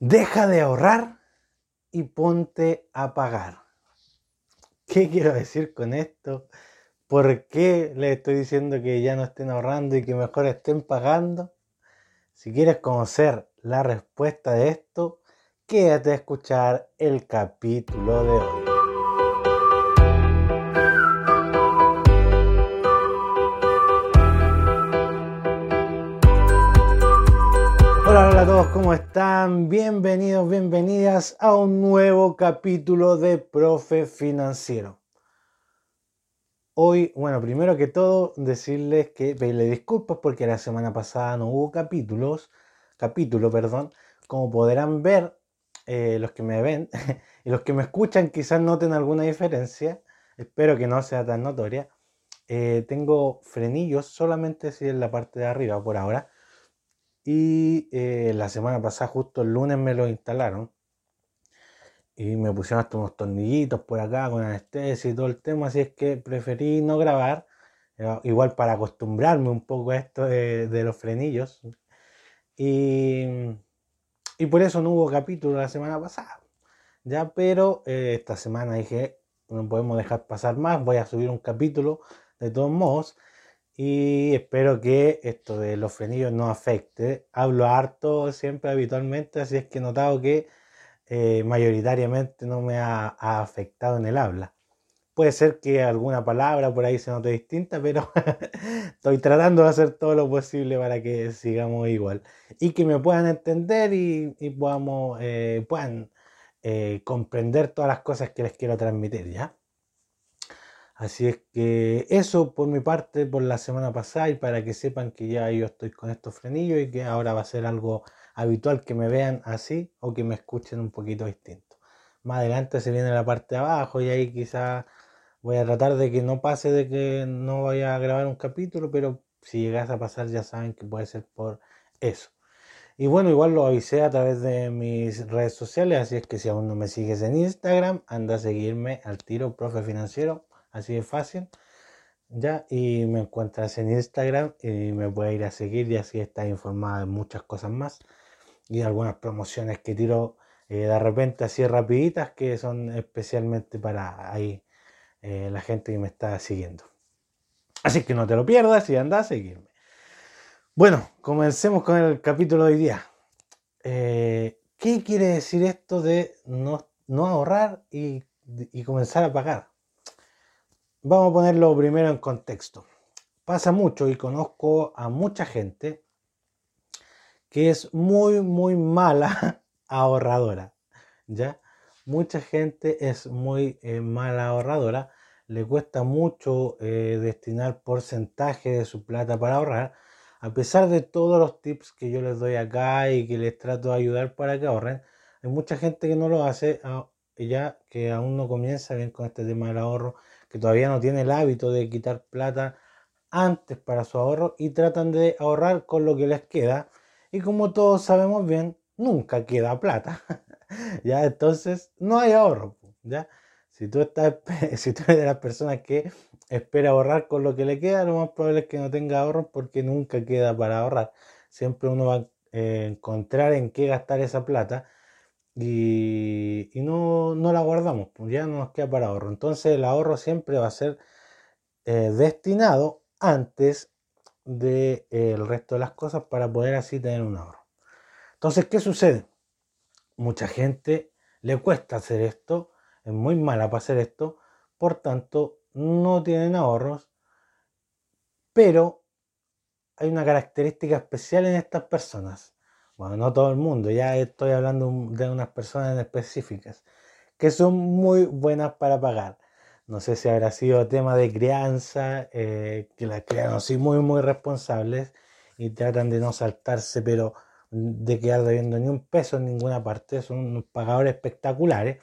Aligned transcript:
Deja 0.00 0.46
de 0.46 0.60
ahorrar 0.60 1.18
y 1.90 2.04
ponte 2.04 2.88
a 2.92 3.14
pagar. 3.14 3.64
¿Qué 4.86 5.10
quiero 5.10 5.34
decir 5.34 5.74
con 5.74 5.92
esto? 5.92 6.46
¿Por 7.08 7.48
qué 7.48 7.92
les 7.96 8.18
estoy 8.18 8.36
diciendo 8.36 8.80
que 8.80 9.02
ya 9.02 9.16
no 9.16 9.24
estén 9.24 9.50
ahorrando 9.50 9.96
y 9.96 10.04
que 10.04 10.14
mejor 10.14 10.46
estén 10.46 10.82
pagando? 10.82 11.52
Si 12.32 12.52
quieres 12.52 12.76
conocer 12.76 13.50
la 13.62 13.82
respuesta 13.82 14.52
de 14.52 14.68
esto, 14.68 15.20
quédate 15.66 16.12
a 16.12 16.14
escuchar 16.14 16.90
el 16.96 17.26
capítulo 17.26 18.22
de 18.22 18.30
hoy. 18.30 18.67
Todos, 28.58 28.72
¿cómo 28.72 28.92
están? 28.92 29.68
Bienvenidos, 29.68 30.50
bienvenidas 30.50 31.36
a 31.38 31.54
un 31.54 31.80
nuevo 31.80 32.36
capítulo 32.36 33.16
de 33.16 33.38
Profe 33.38 34.04
Financiero. 34.04 34.98
Hoy, 36.74 37.12
bueno, 37.14 37.40
primero 37.40 37.76
que 37.76 37.86
todo, 37.86 38.32
decirles 38.36 39.10
que 39.10 39.36
pedirle 39.36 39.70
disculpas 39.70 40.18
porque 40.20 40.44
la 40.48 40.58
semana 40.58 40.92
pasada 40.92 41.36
no 41.36 41.46
hubo 41.46 41.70
capítulos, 41.70 42.50
capítulo, 42.96 43.48
perdón. 43.48 43.92
Como 44.26 44.50
podrán 44.50 45.04
ver, 45.04 45.38
eh, 45.86 46.18
los 46.18 46.32
que 46.32 46.42
me 46.42 46.60
ven 46.60 46.88
y 47.44 47.50
los 47.50 47.60
que 47.60 47.72
me 47.72 47.84
escuchan 47.84 48.30
quizás 48.30 48.60
noten 48.60 48.92
alguna 48.92 49.22
diferencia. 49.22 50.02
Espero 50.36 50.76
que 50.76 50.88
no 50.88 51.00
sea 51.04 51.24
tan 51.24 51.44
notoria. 51.44 51.90
Eh, 52.48 52.84
tengo 52.88 53.38
frenillos 53.44 54.06
solamente 54.06 54.72
si 54.72 54.88
en 54.88 54.98
la 54.98 55.12
parte 55.12 55.38
de 55.38 55.46
arriba 55.46 55.80
por 55.80 55.96
ahora 55.96 56.28
y 57.30 57.90
eh, 57.92 58.32
la 58.34 58.48
semana 58.48 58.80
pasada, 58.80 59.08
justo 59.08 59.42
el 59.42 59.52
lunes, 59.52 59.76
me 59.76 59.92
lo 59.92 60.08
instalaron. 60.08 60.72
Y 62.16 62.36
me 62.36 62.52
pusieron 62.54 62.80
hasta 62.80 62.96
unos 62.96 63.16
tornillitos 63.16 63.80
por 63.82 64.00
acá 64.00 64.30
con 64.30 64.42
anestesia 64.42 65.10
y 65.10 65.14
todo 65.14 65.26
el 65.26 65.36
tema. 65.42 65.66
Así 65.66 65.80
es 65.80 65.90
que 65.92 66.16
preferí 66.16 66.80
no 66.80 66.96
grabar. 66.96 67.46
Eh, 67.98 68.20
igual 68.24 68.54
para 68.54 68.72
acostumbrarme 68.72 69.50
un 69.50 69.66
poco 69.66 69.90
a 69.90 69.96
esto 69.98 70.24
de, 70.24 70.82
los 70.84 70.96
frenillos. 70.96 71.60
Y, 72.56 73.26
y, 74.38 74.46
por 74.46 74.62
eso 74.62 74.80
no 74.80 74.90
hubo 74.92 75.10
capítulo 75.10 75.58
la 75.58 75.68
semana 75.68 76.00
pasada. 76.00 76.40
Ya, 77.04 77.34
pero 77.34 77.82
eh, 77.86 78.14
esta 78.18 78.36
semana 78.36 78.74
dije, 78.74 79.20
no 79.48 79.68
podemos 79.68 79.98
dejar 79.98 80.26
pasar 80.26 80.56
más. 80.56 80.82
Voy 80.82 80.96
a 80.96 81.04
subir 81.04 81.28
un 81.28 81.38
capítulo 81.38 82.00
de 82.40 82.50
todos 82.50 82.70
modos 82.70 83.18
y 83.80 84.34
espero 84.34 84.80
que 84.80 85.20
esto 85.22 85.58
de 85.60 85.76
los 85.76 85.92
frenillos 85.92 86.32
no 86.32 86.50
afecte. 86.50 87.28
Hablo 87.32 87.66
harto 87.66 88.32
siempre 88.32 88.70
habitualmente, 88.72 89.40
así 89.40 89.56
es 89.56 89.66
que 89.68 89.78
he 89.78 89.80
notado 89.80 90.20
que 90.20 90.48
eh, 91.06 91.44
mayoritariamente 91.44 92.46
no 92.46 92.62
me 92.62 92.78
ha, 92.78 93.08
afectado 93.08 93.98
en 93.98 94.06
el 94.06 94.18
habla. 94.18 94.54
Puede 95.14 95.32
ser 95.32 95.60
que 95.60 95.82
alguna 95.82 96.24
palabra 96.24 96.74
por 96.74 96.84
ahí 96.86 96.98
se 96.98 97.10
note 97.12 97.30
distinta, 97.30 97.82
pero 97.82 98.12
estoy 98.94 99.18
tratando 99.18 99.64
de 99.64 99.70
hacer 99.70 99.92
todo 99.92 100.14
lo 100.16 100.28
posible 100.30 100.78
para 100.78 101.02
que 101.02 101.32
sigamos 101.32 101.88
igual 101.88 102.22
y 102.60 102.72
que 102.72 102.84
me 102.84 102.98
puedan 103.00 103.26
entender 103.28 103.92
y, 103.94 104.34
podamos, 104.58 105.18
eh, 105.22 105.66
puedan 105.68 106.10
eh, 106.62 107.02
comprender 107.04 107.68
todas 107.68 107.88
las 107.88 108.00
cosas 108.02 108.30
que 108.30 108.42
les 108.44 108.54
quiero 108.54 108.76
transmitir, 108.76 109.30
¿ya? 109.30 109.56
Así 110.98 111.28
es 111.28 111.38
que 111.52 112.06
eso 112.10 112.54
por 112.54 112.66
mi 112.66 112.80
parte 112.80 113.24
por 113.24 113.40
la 113.42 113.56
semana 113.58 113.92
pasada 113.92 114.30
y 114.30 114.34
para 114.34 114.64
que 114.64 114.74
sepan 114.74 115.12
que 115.12 115.28
ya 115.28 115.48
yo 115.52 115.66
estoy 115.66 115.92
con 115.92 116.10
estos 116.10 116.34
frenillos 116.34 116.80
y 116.80 116.90
que 116.90 117.04
ahora 117.04 117.34
va 117.34 117.42
a 117.42 117.44
ser 117.44 117.66
algo 117.66 118.02
habitual 118.34 118.82
que 118.84 118.94
me 118.94 119.06
vean 119.08 119.40
así 119.44 119.94
o 120.00 120.12
que 120.12 120.24
me 120.24 120.34
escuchen 120.34 120.80
un 120.80 120.90
poquito 120.90 121.24
distinto. 121.26 121.76
Más 122.24 122.38
adelante 122.40 122.80
se 122.80 122.90
viene 122.90 123.10
la 123.12 123.24
parte 123.24 123.54
de 123.54 123.60
abajo 123.60 124.00
y 124.00 124.08
ahí 124.10 124.32
quizás 124.32 124.86
voy 125.40 125.56
a 125.58 125.64
tratar 125.64 125.96
de 125.96 126.10
que 126.10 126.20
no 126.22 126.40
pase 126.40 126.72
de 126.72 126.88
que 126.88 127.26
no 127.28 127.62
vaya 127.62 127.94
a 127.94 127.98
grabar 128.00 128.26
un 128.26 128.34
capítulo, 128.36 128.90
pero 128.90 129.22
si 129.42 129.62
llegas 129.62 129.90
a 129.90 130.00
pasar 130.00 130.26
ya 130.28 130.42
saben 130.42 130.74
que 130.74 130.84
puede 130.84 131.06
ser 131.06 131.26
por 131.26 131.60
eso. 132.00 132.30
Y 132.96 133.06
bueno, 133.06 133.30
igual 133.30 133.54
lo 133.54 133.66
avisé 133.66 134.02
a 134.02 134.10
través 134.10 134.42
de 134.42 134.70
mis 134.70 135.28
redes 135.28 135.54
sociales, 135.54 136.00
así 136.00 136.16
es 136.16 136.26
que 136.26 136.38
si 136.40 136.48
aún 136.48 136.66
no 136.68 136.74
me 136.74 136.88
sigues 136.88 137.22
en 137.22 137.36
Instagram, 137.36 138.02
anda 138.08 138.34
a 138.36 138.38
seguirme 138.38 139.00
al 139.04 139.18
tiro 139.18 139.56
profe 139.56 139.82
financiero 139.84 140.47
así 140.72 140.94
de 140.94 141.02
fácil. 141.02 141.48
Ya, 142.30 142.66
y 142.68 143.06
me 143.06 143.20
encuentras 143.20 143.78
en 143.78 143.90
Instagram 143.90 144.54
y 144.62 144.92
me 144.92 145.10
puedes 145.10 145.34
ir 145.34 145.44
a 145.44 145.50
seguir 145.50 145.90
y 145.90 145.96
así 145.96 146.20
estás 146.20 146.46
informada 146.46 147.00
de 147.00 147.06
muchas 147.06 147.42
cosas 147.42 147.70
más 147.70 148.00
y 148.68 148.82
algunas 148.82 149.16
promociones 149.16 149.78
que 149.78 149.94
tiro 149.94 150.36
eh, 150.68 150.86
de 150.86 150.98
repente 150.98 151.44
así 151.44 151.66
rapiditas 151.66 152.32
que 152.32 152.58
son 152.58 152.90
especialmente 152.90 153.78
para 153.78 154.30
ahí 154.32 154.62
eh, 155.22 155.48
la 155.50 155.62
gente 155.62 155.92
que 155.92 155.98
me 155.98 156.08
está 156.08 156.38
siguiendo. 156.38 156.84
Así 157.82 158.02
que 158.04 158.14
no 158.14 158.26
te 158.26 158.36
lo 158.36 158.44
pierdas 158.44 158.88
y 158.90 158.96
anda 158.96 159.20
a 159.20 159.24
seguirme. 159.24 159.68
Bueno, 160.74 161.10
comencemos 161.22 161.82
con 161.82 161.96
el 161.96 162.20
capítulo 162.20 162.64
de 162.64 162.74
hoy 162.74 162.78
día. 162.78 163.06
Eh, 163.82 164.60
¿Qué 164.76 165.02
quiere 165.02 165.26
decir 165.28 165.62
esto 165.64 166.02
de 166.02 166.34
no, 166.44 166.88
no 167.06 167.26
ahorrar 167.26 167.82
y, 167.90 168.22
y 168.46 168.84
comenzar 168.84 169.24
a 169.24 169.32
pagar? 169.32 169.70
Vamos 171.02 171.30
a 171.30 171.32
ponerlo 171.32 171.76
primero 171.76 172.08
en 172.08 172.18
contexto. 172.18 172.84
Pasa 173.44 173.70
mucho 173.70 174.08
y 174.08 174.16
conozco 174.16 174.92
a 174.96 175.08
mucha 175.08 175.46
gente 175.46 176.02
que 177.48 177.70
es 177.70 177.94
muy, 177.94 178.40
muy 178.40 178.74
mala 178.74 179.62
ahorradora. 179.88 180.74
¿Ya? 181.28 181.60
Mucha 182.04 182.40
gente 182.40 183.08
es 183.08 183.28
muy 183.28 183.78
eh, 183.82 184.00
mala 184.00 184.48
ahorradora. 184.48 185.12
Le 185.46 185.64
cuesta 185.64 186.02
mucho 186.02 186.76
eh, 186.80 187.16
destinar 187.22 187.80
porcentaje 187.84 188.70
de 188.70 188.84
su 188.84 189.04
plata 189.04 189.38
para 189.38 189.54
ahorrar. 189.54 189.94
A 190.40 190.52
pesar 190.52 190.88
de 190.88 191.00
todos 191.00 191.38
los 191.38 191.60
tips 191.62 191.92
que 191.92 192.10
yo 192.10 192.20
les 192.22 192.40
doy 192.40 192.56
acá 192.56 193.08
y 193.12 193.28
que 193.28 193.38
les 193.38 193.56
trato 193.56 193.90
de 193.90 193.98
ayudar 193.98 194.34
para 194.34 194.58
que 194.58 194.66
ahorren, 194.66 195.02
hay 195.44 195.50
mucha 195.50 195.76
gente 195.76 196.08
que 196.08 196.16
no 196.16 196.28
lo 196.28 196.42
hace 196.42 196.80
ah, 196.82 197.08
ya 197.36 197.78
que 197.88 198.10
aún 198.10 198.36
no 198.36 198.48
comienza 198.48 198.96
bien 198.96 199.12
con 199.12 199.26
este 199.26 199.44
tema 199.44 199.68
del 199.68 199.78
ahorro 199.78 200.16
que 200.48 200.58
todavía 200.58 200.88
no 200.88 201.00
tiene 201.00 201.22
el 201.22 201.30
hábito 201.30 201.70
de 201.70 201.88
quitar 201.88 202.24
plata 202.30 202.76
antes 203.30 203.78
para 203.78 204.04
su 204.04 204.18
ahorro 204.18 204.54
y 204.58 204.70
tratan 204.70 205.12
de 205.12 205.36
ahorrar 205.38 205.86
con 205.86 206.04
lo 206.04 206.16
que 206.16 206.26
les 206.26 206.42
queda. 206.42 206.88
Y 207.30 207.40
como 207.40 207.72
todos 207.72 208.02
sabemos 208.04 208.46
bien, 208.46 208.76
nunca 208.96 209.46
queda 209.46 209.80
plata. 209.80 210.22
ya, 211.04 211.24
entonces 211.24 211.92
no 211.98 212.18
hay 212.18 212.32
ahorro. 212.32 212.76
Ya, 213.02 213.28
si 213.70 213.88
tú, 213.88 214.00
estás, 214.00 214.36
si 214.76 214.92
tú 214.92 215.02
eres 215.06 215.18
de 215.18 215.26
las 215.26 215.38
personas 215.38 215.82
que 215.82 216.10
espera 216.48 216.90
ahorrar 216.90 217.28
con 217.28 217.42
lo 217.42 217.54
que 217.56 217.64
le 217.64 217.78
queda, 217.80 218.04
lo 218.04 218.16
más 218.16 218.30
probable 218.30 218.60
es 218.60 218.66
que 218.66 218.78
no 218.78 218.90
tenga 218.90 219.20
ahorro 219.20 219.50
porque 219.50 219.82
nunca 219.82 220.24
queda 220.24 220.56
para 220.56 220.80
ahorrar. 220.80 221.12
Siempre 221.50 221.88
uno 221.88 222.06
va 222.06 222.14
a 222.16 222.26
encontrar 222.52 223.52
en 223.52 223.70
qué 223.70 223.86
gastar 223.86 224.20
esa 224.20 224.44
plata 224.44 224.86
y, 225.60 226.70
no, 226.82 227.34
la 227.34 227.60
guardamos, 227.60 228.08
pues 228.14 228.32
ya 228.32 228.46
no 228.46 228.58
nos 228.58 228.70
queda 228.72 228.88
para 228.88 229.08
ahorro. 229.08 229.28
Entonces 229.28 229.74
el 229.74 229.84
ahorro 229.84 230.16
siempre 230.16 230.58
va 230.58 230.68
a 230.68 230.70
ser 230.70 230.98
eh, 231.84 232.10
destinado 232.10 233.02
antes 233.20 233.92
del 234.44 235.06
de, 235.10 235.36
resto 235.36 235.74
de 235.74 235.80
las 235.80 235.92
cosas 235.92 236.24
para 236.24 236.52
poder 236.52 236.74
así 236.76 237.00
tener 237.00 237.22
un 237.22 237.36
ahorro. 237.36 237.66
Entonces, 238.34 238.66
¿qué 238.66 238.80
sucede? 238.80 239.26
Mucha 240.16 240.46
gente 240.48 241.12
le 241.42 241.56
cuesta 241.58 241.96
hacer 241.96 242.20
esto, 242.22 242.72
es 243.04 243.12
muy 243.12 243.36
mala 243.36 243.68
para 243.68 243.78
hacer 243.78 243.98
esto, 243.98 244.38
por 244.78 244.96
tanto 244.96 245.60
no 245.72 246.22
tienen 246.22 246.56
ahorros, 246.56 247.10
pero 248.52 249.04
hay 249.96 250.08
una 250.08 250.24
característica 250.24 250.96
especial 250.96 251.46
en 251.46 251.56
estas 251.56 251.84
personas 251.84 252.57
bueno, 252.98 253.16
no 253.16 253.32
todo 253.32 253.50
el 253.52 253.56
mundo, 253.56 253.90
ya 253.90 254.16
estoy 254.18 254.50
hablando 254.52 254.92
de 255.12 255.30
unas 255.30 255.48
personas 255.50 255.92
en 255.94 256.00
específicas, 256.00 256.84
que 257.38 257.50
son 257.52 257.74
muy 257.76 258.26
buenas 258.26 258.74
para 258.74 259.00
pagar. 259.00 259.38
No 259.86 260.00
sé 260.00 260.16
si 260.16 260.28
habrá 260.28 260.50
sido 260.50 260.88
tema 260.88 261.16
de 261.16 261.32
crianza, 261.32 262.28
eh, 262.32 262.90
que 262.96 263.06
las 263.06 263.24
crean 263.24 263.54
así 263.54 263.78
muy, 263.78 264.00
muy 264.00 264.20
responsables 264.22 265.14
y 265.56 265.70
tratan 265.70 266.10
de 266.10 266.20
no 266.20 266.32
saltarse, 266.32 267.02
pero 267.02 267.34
de 267.70 268.20
quedar 268.20 268.42
debiendo 268.44 268.78
ni 268.78 268.88
un 268.88 269.06
peso 269.06 269.36
en 269.38 269.46
ninguna 269.46 269.82
parte. 269.84 270.22
Son 270.22 270.38
unos 270.38 270.64
pagadores 270.64 271.14
espectaculares. 271.14 271.98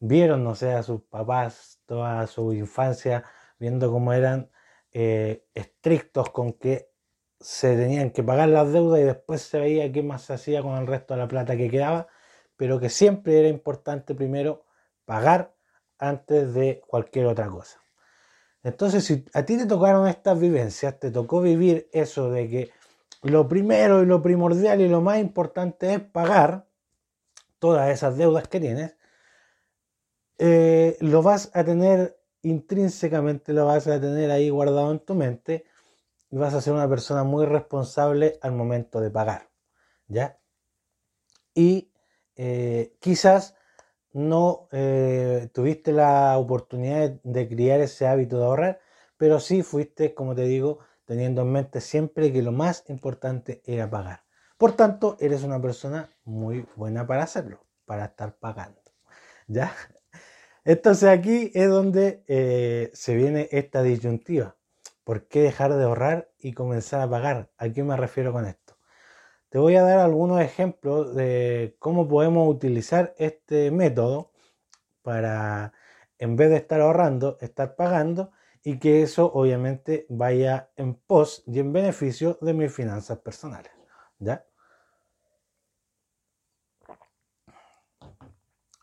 Vieron, 0.00 0.44
no 0.44 0.54
sé, 0.54 0.72
a 0.72 0.82
sus 0.82 1.02
papás 1.02 1.80
toda 1.86 2.26
su 2.26 2.52
infancia, 2.52 3.24
viendo 3.58 3.90
cómo 3.90 4.12
eran 4.12 4.50
eh, 4.92 5.46
estrictos 5.54 6.30
con 6.30 6.54
que 6.54 6.93
se 7.40 7.76
tenían 7.76 8.10
que 8.10 8.22
pagar 8.22 8.48
las 8.48 8.72
deudas 8.72 9.00
y 9.00 9.04
después 9.04 9.42
se 9.42 9.58
veía 9.58 9.92
qué 9.92 10.02
más 10.02 10.22
se 10.22 10.34
hacía 10.34 10.62
con 10.62 10.76
el 10.76 10.86
resto 10.86 11.14
de 11.14 11.20
la 11.20 11.28
plata 11.28 11.56
que 11.56 11.70
quedaba, 11.70 12.08
pero 12.56 12.80
que 12.80 12.88
siempre 12.88 13.38
era 13.38 13.48
importante 13.48 14.14
primero 14.14 14.64
pagar 15.04 15.54
antes 15.98 16.54
de 16.54 16.82
cualquier 16.86 17.26
otra 17.26 17.48
cosa. 17.48 17.80
Entonces, 18.62 19.04
si 19.04 19.24
a 19.34 19.44
ti 19.44 19.58
te 19.58 19.66
tocaron 19.66 20.08
estas 20.08 20.40
vivencias, 20.40 20.98
te 20.98 21.10
tocó 21.10 21.42
vivir 21.42 21.88
eso 21.92 22.30
de 22.30 22.48
que 22.48 22.70
lo 23.22 23.46
primero 23.46 24.02
y 24.02 24.06
lo 24.06 24.22
primordial 24.22 24.80
y 24.80 24.88
lo 24.88 25.00
más 25.00 25.18
importante 25.18 25.92
es 25.94 26.00
pagar, 26.00 26.66
todas 27.58 27.90
esas 27.90 28.16
deudas 28.16 28.48
que 28.48 28.60
tienes, 28.60 28.96
eh, 30.38 30.96
lo 31.00 31.22
vas 31.22 31.50
a 31.54 31.64
tener 31.64 32.18
intrínsecamente, 32.42 33.52
lo 33.52 33.66
vas 33.66 33.86
a 33.86 34.00
tener 34.00 34.30
ahí 34.30 34.50
guardado 34.50 34.90
en 34.92 34.98
tu 34.98 35.14
mente 35.14 35.64
y 36.34 36.36
vas 36.36 36.52
a 36.52 36.60
ser 36.60 36.72
una 36.72 36.88
persona 36.88 37.22
muy 37.22 37.46
responsable 37.46 38.40
al 38.42 38.50
momento 38.50 39.00
de 39.00 39.08
pagar, 39.08 39.50
¿ya? 40.08 40.40
Y 41.54 41.92
eh, 42.34 42.96
quizás 42.98 43.54
no 44.10 44.66
eh, 44.72 45.48
tuviste 45.52 45.92
la 45.92 46.36
oportunidad 46.36 47.10
de 47.22 47.48
criar 47.48 47.80
ese 47.80 48.08
hábito 48.08 48.38
de 48.38 48.46
ahorrar, 48.46 48.80
pero 49.16 49.38
sí 49.38 49.62
fuiste, 49.62 50.12
como 50.12 50.34
te 50.34 50.42
digo, 50.42 50.80
teniendo 51.04 51.42
en 51.42 51.52
mente 51.52 51.80
siempre 51.80 52.32
que 52.32 52.42
lo 52.42 52.50
más 52.50 52.82
importante 52.88 53.62
era 53.64 53.88
pagar. 53.88 54.24
Por 54.58 54.72
tanto, 54.72 55.16
eres 55.20 55.44
una 55.44 55.62
persona 55.62 56.10
muy 56.24 56.66
buena 56.74 57.06
para 57.06 57.22
hacerlo, 57.22 57.64
para 57.84 58.06
estar 58.06 58.36
pagando. 58.40 58.82
¿Ya? 59.46 59.72
Entonces 60.64 61.08
aquí 61.08 61.52
es 61.54 61.68
donde 61.68 62.24
eh, 62.26 62.90
se 62.92 63.14
viene 63.14 63.48
esta 63.52 63.84
disyuntiva. 63.84 64.56
¿Por 65.04 65.28
qué 65.28 65.42
dejar 65.42 65.74
de 65.74 65.84
ahorrar 65.84 66.30
y 66.38 66.54
comenzar 66.54 67.02
a 67.02 67.10
pagar? 67.10 67.50
¿A 67.58 67.68
qué 67.68 67.84
me 67.84 67.96
refiero 67.96 68.32
con 68.32 68.46
esto? 68.46 68.78
Te 69.50 69.58
voy 69.58 69.76
a 69.76 69.82
dar 69.82 69.98
algunos 69.98 70.40
ejemplos 70.40 71.14
de 71.14 71.76
cómo 71.78 72.08
podemos 72.08 72.48
utilizar 72.48 73.14
este 73.18 73.70
método 73.70 74.32
para, 75.02 75.74
en 76.18 76.36
vez 76.36 76.50
de 76.50 76.56
estar 76.56 76.80
ahorrando, 76.80 77.38
estar 77.40 77.76
pagando 77.76 78.32
y 78.62 78.78
que 78.78 79.02
eso 79.02 79.30
obviamente 79.32 80.06
vaya 80.08 80.70
en 80.76 80.94
pos 80.94 81.44
y 81.46 81.60
en 81.60 81.72
beneficio 81.72 82.38
de 82.40 82.54
mis 82.54 82.72
finanzas 82.72 83.18
personales. 83.18 83.70
¿Ya? 84.18 84.46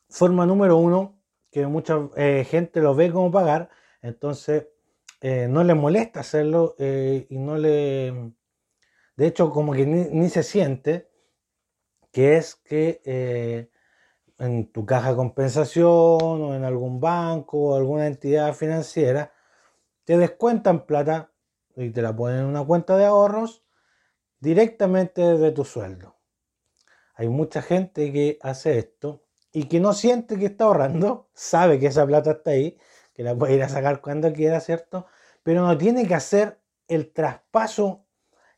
Forma 0.07 0.45
número 0.45 0.77
uno, 0.77 1.19
que 1.51 1.65
mucha 1.65 1.99
eh, 2.15 2.45
gente 2.47 2.79
lo 2.79 2.93
ve 2.93 3.11
como 3.11 3.31
pagar, 3.31 3.69
entonces 4.01 4.67
eh, 5.21 5.47
no 5.47 5.63
le 5.63 5.73
molesta 5.75 6.19
hacerlo 6.19 6.75
eh, 6.79 7.27
y 7.29 7.37
no 7.37 7.57
le... 7.57 8.33
De 9.15 9.27
hecho, 9.27 9.51
como 9.51 9.73
que 9.73 9.85
ni, 9.85 10.29
se 10.29 10.43
siente 10.43 11.09
que 12.11 12.37
es 12.37 12.55
que 12.55 13.69
en 14.39 14.71
tu 14.71 14.85
caja 14.85 15.11
de 15.11 15.15
compensación 15.15 15.87
o 15.87 16.55
en 16.55 16.63
algún 16.63 16.99
banco 16.99 17.59
o 17.59 17.75
alguna 17.75 18.07
entidad 18.07 18.53
financiera 18.53 19.31
te 20.03 20.17
descuentan 20.17 20.85
plata 20.85 21.31
y 21.75 21.91
te 21.91 22.01
la 22.01 22.15
ponen 22.15 22.39
en 22.39 22.45
una 22.45 22.65
cuenta 22.65 22.97
de 22.97 23.05
ahorros 23.05 23.63
directamente 24.39 25.21
de 25.21 25.51
tu 25.51 25.63
sueldo. 25.63 26.17
Hay 27.15 27.29
mucha 27.29 27.61
gente 27.61 28.11
que 28.11 28.39
hace 28.41 28.79
esto 28.79 29.23
y 29.51 29.65
que 29.65 29.79
no 29.79 29.93
siente 29.93 30.37
que 30.37 30.47
está 30.47 30.65
ahorrando, 30.65 31.29
sabe 31.33 31.79
que 31.79 31.87
esa 31.87 32.05
plata 32.05 32.31
está 32.31 32.51
ahí, 32.51 32.77
que 33.13 33.23
la 33.23 33.35
puede 33.35 33.55
ir 33.55 33.63
a 33.63 33.69
sacar 33.69 34.01
cuando 34.01 34.31
quiera, 34.33 34.59
¿cierto? 34.59 35.05
Pero 35.43 35.65
no 35.65 35.77
tiene 35.77 36.07
que 36.07 36.15
hacer 36.15 36.59
el 36.87 37.11
traspaso 37.11 38.05